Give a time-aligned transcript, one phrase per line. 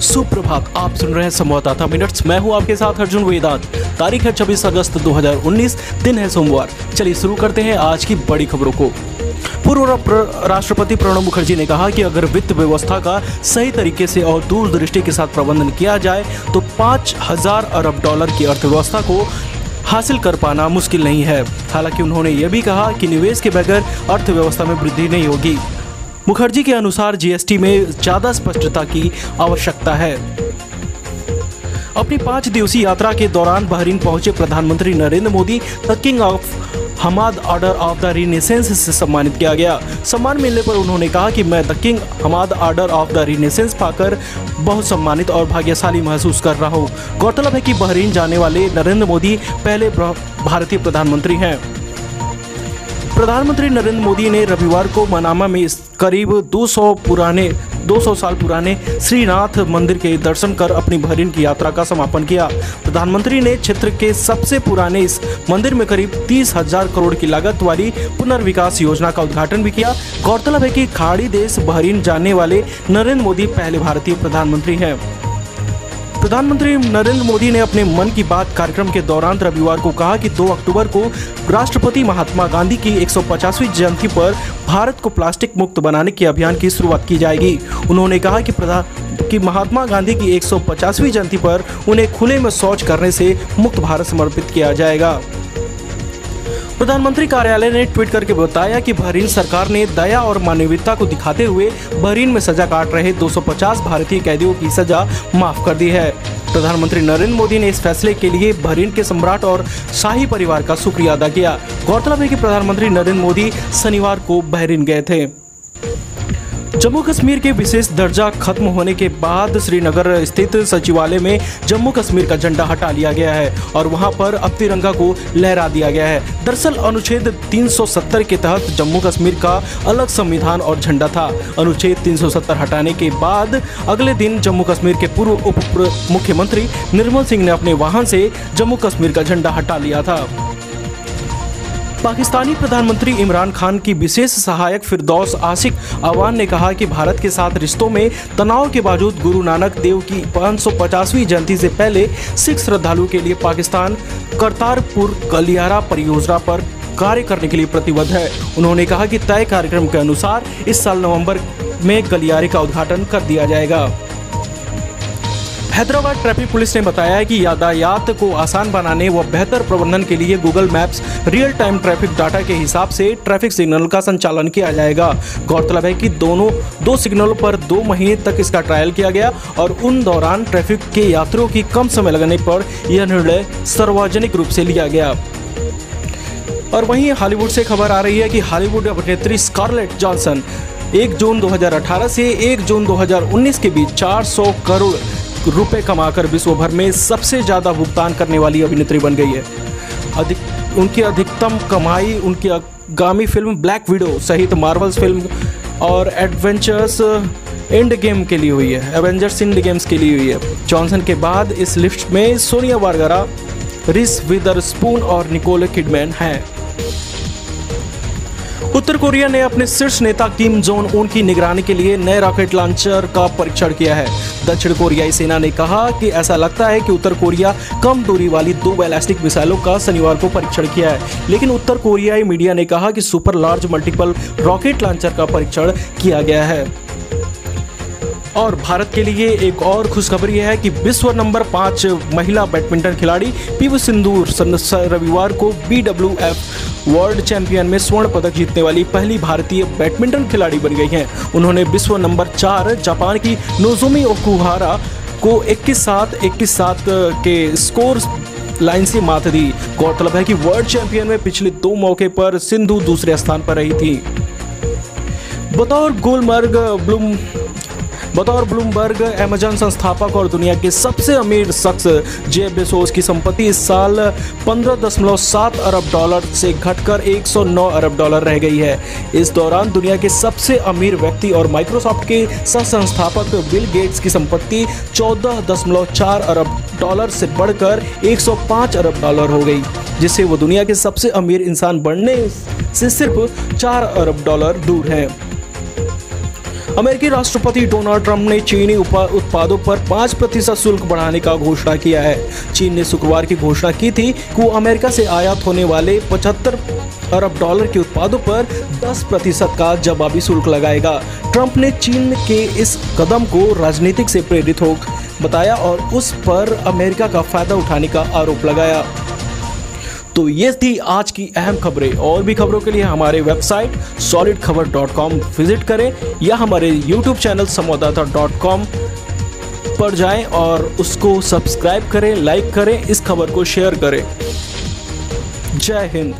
[0.00, 3.64] सुप्रभात, आप सुन रहे हैं संवाददाता मिनट्स। मैं हूँ आपके साथ अर्जुन वेदांत।
[3.98, 8.46] तारीख है 26 अगस्त 2019 दिन है सोमवार। चलिए शुरू करते हैं आज की बड़ी
[8.46, 8.90] खबरों को।
[9.64, 9.84] पूर्व
[10.46, 15.02] राष्ट्रपति प्रणब मुखर्जी ने कहा कि अगर वित्त व्यवस्था का सही तरीके से और दूरदृष्टि
[15.02, 16.24] के साथ प्रबंधन किया जाए
[16.54, 19.22] तो पाँच हज़ार अरब डॉलर की अर्थव्यवस्था को
[19.86, 23.82] हासिल कर पाना मुश्किल नहीं है। हालाँकि उन्होंने यह भी कहा कि निवेश के बगैर
[24.10, 25.56] अर्थव्यवस्था में वृद्धि नहीं होगी।
[26.28, 30.14] मुखर्जी के अनुसार जीएसटी में ज़्यादा स्पष्टता की आवश्यकता है।
[31.96, 35.60] अपनी पाँच दिवसीय यात्रा के दौरान बहरीन पहुँचे प्रधानमंत्री Narendra Modi.
[35.88, 36.54] The King of
[37.02, 41.42] Hamad Order of the Renaissance से सम्मानित किया गया। सम्मान मिलने पर उन्होंने कहा कि
[41.44, 44.18] मैं the King Hamad Order of the Renaissance पाकर
[44.58, 49.06] बहुत सम्मानित और भाग्यशाली महसूस कर रहा हूँ। गौरतलब है कि बहरीन जाने वाले नरेंद्र
[49.06, 51.75] मोदी पहले भारतीय प्रधानमंत्री हैं।
[53.16, 55.66] प्रधानमंत्री नरेंद्र मोदी ने रविवार को मनामा में
[56.00, 57.48] करीब 200 पुराने
[57.88, 62.46] 200 साल पुराने श्रीनाथ मंदिर के दर्शन कर अपनी बहरीन की यात्रा का समापन किया।
[62.84, 67.62] प्रधानमंत्री ने क्षेत्र के सबसे पुराने इस मंदिर में करीब तीस हज़ार करोड़ की लागत
[67.62, 72.62] वाली पुनर्विकास योजना का उद्घाटन भी किया। गौरतलब है कि खाड़ी देश बहरीन जाने वाले
[72.90, 74.94] नरेंद्र मोदी पहले भारतीय प्रधानमंत्री हैं।
[76.20, 80.30] प्रधानमंत्री नरेंद्र मोदी ने अपने मन की बात कार्यक्रम के दौरान रविवार को कहा कि
[80.30, 81.02] 2 अक्टूबर को
[81.50, 84.34] राष्ट्रपति महात्मा गांधी की 150वीं जयंती पर
[84.66, 87.58] भारत को प्लास्टिक मुक्त बनाने के अभियान की शुरुआत की जाएगी।
[87.90, 92.82] उन्होंने कहा कि प्रधान कि महात्मा गांधी की 150वीं जयंती पर उन्हें खुले में शौच
[92.82, 95.20] करने से मुक्त भारत समर्पित किया जाएगा।
[96.78, 101.44] प्रधानमंत्री कार्यालय ने ट्वीट करके बताया कि बहरीन सरकार ने दया और मानवीयता को दिखाते
[101.44, 106.10] हुए बहरीन में सजा काट रहे 250 भारतीय कैदियों की सजा माफ़ कर दी है।
[106.52, 110.74] प्रधानमंत्री नरेंद्र मोदी ने इस फैसले के लिए बहरीन के सम्राट और शाही परिवार का
[110.74, 113.50] शुक्रिया अदा किया। गौरतलब है कि प्रधानमंत्री नरेंद्र मोदी
[113.82, 115.45] शनिवार को बहरीन गए थे।
[116.86, 122.26] जम्मू कश्मीर के विशेष दर्जा खत्म होने के बाद श्रीनगर स्थित सचिवालय में जम्मू कश्मीर
[122.26, 126.06] का झंडा हटा लिया गया है और वहाँ पर अब तिरंगा को लहरा दिया गया
[126.06, 129.56] है। दरअसल अनुच्छेद 370 के तहत जम्मू कश्मीर का
[129.86, 131.26] अलग संविधान और झंडा था।
[131.58, 135.62] अनुच्छेद 370 हटाने के बाद अगले दिन जम्मू कश्मीर के पूर्व उप
[136.10, 140.24] मुख्यमंत्री निर्मल सिंह ने अपने वाहन से जम्मू कश्मीर का झंडा हटा लिया था।
[142.06, 145.74] पाकिस्तानी प्रधानमंत्री इमरान खान की विशेष सहायक फिरदौस आशिक
[146.04, 150.00] अवान ने कहा कि भारत के साथ रिश्तों में तनाव के बावजूद गुरु नानक देव
[150.10, 152.06] की 550वीं जयंती से पहले
[152.36, 153.96] सिख श्रद्धालुओं के लिए पाकिस्तान
[154.40, 156.64] करतारपुर गलियारा परियोजना पर
[156.98, 158.28] कार्य करने के लिए प्रतिबद्ध है।
[158.58, 161.40] उन्होंने कहा कि तय कार्यक्रम के अनुसार इस साल नवंबर
[161.82, 163.86] में गलियारे का उद्घाटन कर दिया जाएगा।
[165.76, 170.36] हैदराबाद ट्रैफ़िक पुलिस ने बताया कि यातायात को आसान बनाने व बेहतर प्रबंधन के लिए
[170.38, 175.12] Google Maps real time traffic data के हिसाब से ट्रैफ़िक सिग्नल का संचालन किया जाएगा।
[175.46, 176.48] गौरतलब है कि दोनों,
[176.84, 181.02] दो सिग्नलों पर दो महीने तक इसका ट्रायल किया गया और उन दौरान ट्रैफ़िक के
[181.02, 185.10] यात्रियों की कम समय लगने पर यह निर्णय सार्वजनिक रूप से लिया गया।
[186.74, 190.42] और वहीं हॉलीवुड से खबर आ रही है कि हॉलीवुड अभिनेत्री स्कारलेट जॉनसन
[190.94, 194.94] 1 जून 2018 से 1 जून 2019 के बीच 400 करोड़
[195.48, 199.42] रुपए कमाकर विश्व भर में सबसे ज़्यादा भुगतान करने वाली अभिनेत्री बन गई है।
[200.18, 200.38] अधिक,
[200.78, 205.22] उनकी अधिकतम कमाई, उनकी आगामी फ़िल्म ब्लैक विडो सहित मार्वल्स फ़िल्म
[205.82, 207.00] और एडवेंचर्स
[207.70, 211.14] एंड गेम के लिए हुई है। एवेंजर्स इंड गेम्स के लिए हुई है। जॉनसन के
[211.16, 213.26] बाद इस लिस्ट में Sonia Vergara,
[213.88, 216.44] Reese Witherspoon और निकोल किडमैन हैं।
[218.76, 222.54] उत्तर कोरिया ने अपने शीर्ष नेता किम जोन उन की निगरानी के लिए नए रॉकेट
[222.54, 224.06] लॉन्चर का परीक्षण किया है।
[224.46, 228.54] दक्षिण कोरियाई सेना ने कहा कि ऐसा लगता है कि उत्तर कोरिया कम दूरी वाली
[228.54, 232.90] दो बैलिस्टिक मिसाइलों का शनिवार को परीक्षण किया है। लेकिन उत्तर कोरियाई मीडिया ने कहा
[232.90, 235.72] कि super large multiple rocket launcher का परीक्षण
[236.02, 236.85] किया गया है।
[238.36, 243.32] और भारत के लिए एक और खुशखबरी है कि विश्व नंबर पाँच महिला बैडमिंटन खिलाड़ी
[243.58, 244.24] पीवी सिंधु
[244.72, 250.74] रविवार को बी वर्ल्ड चैंपियन में स्वर्ण पदक जीतने वाली पहली भारतीय बैडमिंटन खिलाड़ी बन
[250.74, 254.76] गई हैं। उन्होंने विश्व नंबर चार जापान की नोजोमी ओकुहारा
[255.22, 256.84] को 21 सात, इक्कीस सात
[257.24, 258.00] के स्कोर
[258.62, 262.80] लाइन से मात दी। गौरतलब है कि वर्ल्ड चैंपियन में पिछले दो मौके पर सिंधु
[262.80, 263.94] दूसरे स्थान पर रही थी।
[265.56, 267.16] बतौर गुलमर्ग ब्लूम
[268.16, 271.86] बतौर ब्लूमबर्ग अमेजन संस्थापक और दुनिया के सबसे अमीर शख्स
[272.28, 273.96] जे बेसोस की संपत्ति इस साल
[274.46, 278.78] 15.7 अरब डॉलर से घटकर 109 अरब डॉलर रह गई है।
[279.14, 284.10] इस दौरान दुनिया के सबसे अमीर व्यक्ति और माइक्रोसॉफ्ट के सह संस्थापक बिल गेट्स की
[284.10, 284.64] संपत्ति
[284.94, 289.62] 14.4 अरब डॉलर से बढ़कर 105 अरब डॉलर हो गई,
[290.00, 295.25] जिससे वो दुनिया के सबसे अमीर इंसान बनने से सिर्फ़ 4 अरब डॉलर दूर है।
[296.78, 302.02] अमेरिकी राष्ट्रपति डोनाल्ड ट्रंप ने चीनी उत्पादों पर पाँच प्रतिशत शुल्क बढ़ाने का घोषणा किया
[302.02, 305.98] है। चीन ने शुक्रवार की घोषणा की थी कि वो अमेरिका से आयात होने वाले
[306.10, 306.58] पचहत्तर
[307.14, 308.46] अरब डॉलर के उत्पादों पर
[308.84, 311.00] 10 प्रतिशत का जवाबी शुल्क लगाएगा।
[311.32, 314.76] ट्रंप ने चीन के इस कदम को राजनीतिक से प्रेरित हो
[315.22, 318.84] बताया और उस पर अमेरिका का फ़ायदा उठाने का आरोप लगाया।
[320.16, 324.38] तो ये थी आज की अहम खबरें। और भी खबरों के लिए हमारे वेबसाइट सॉलिड
[324.42, 325.92] खबर डॉट कॉम विज़िट करें
[326.22, 328.64] या हमारे यूट्यूब चैनल संवाददाता डॉट कॉम
[329.78, 334.02] पर जाएँ और उसको सब्सक्राइब करें लाइक करें, इस खबर को शेयर करें।
[335.58, 336.14] जय हिंद।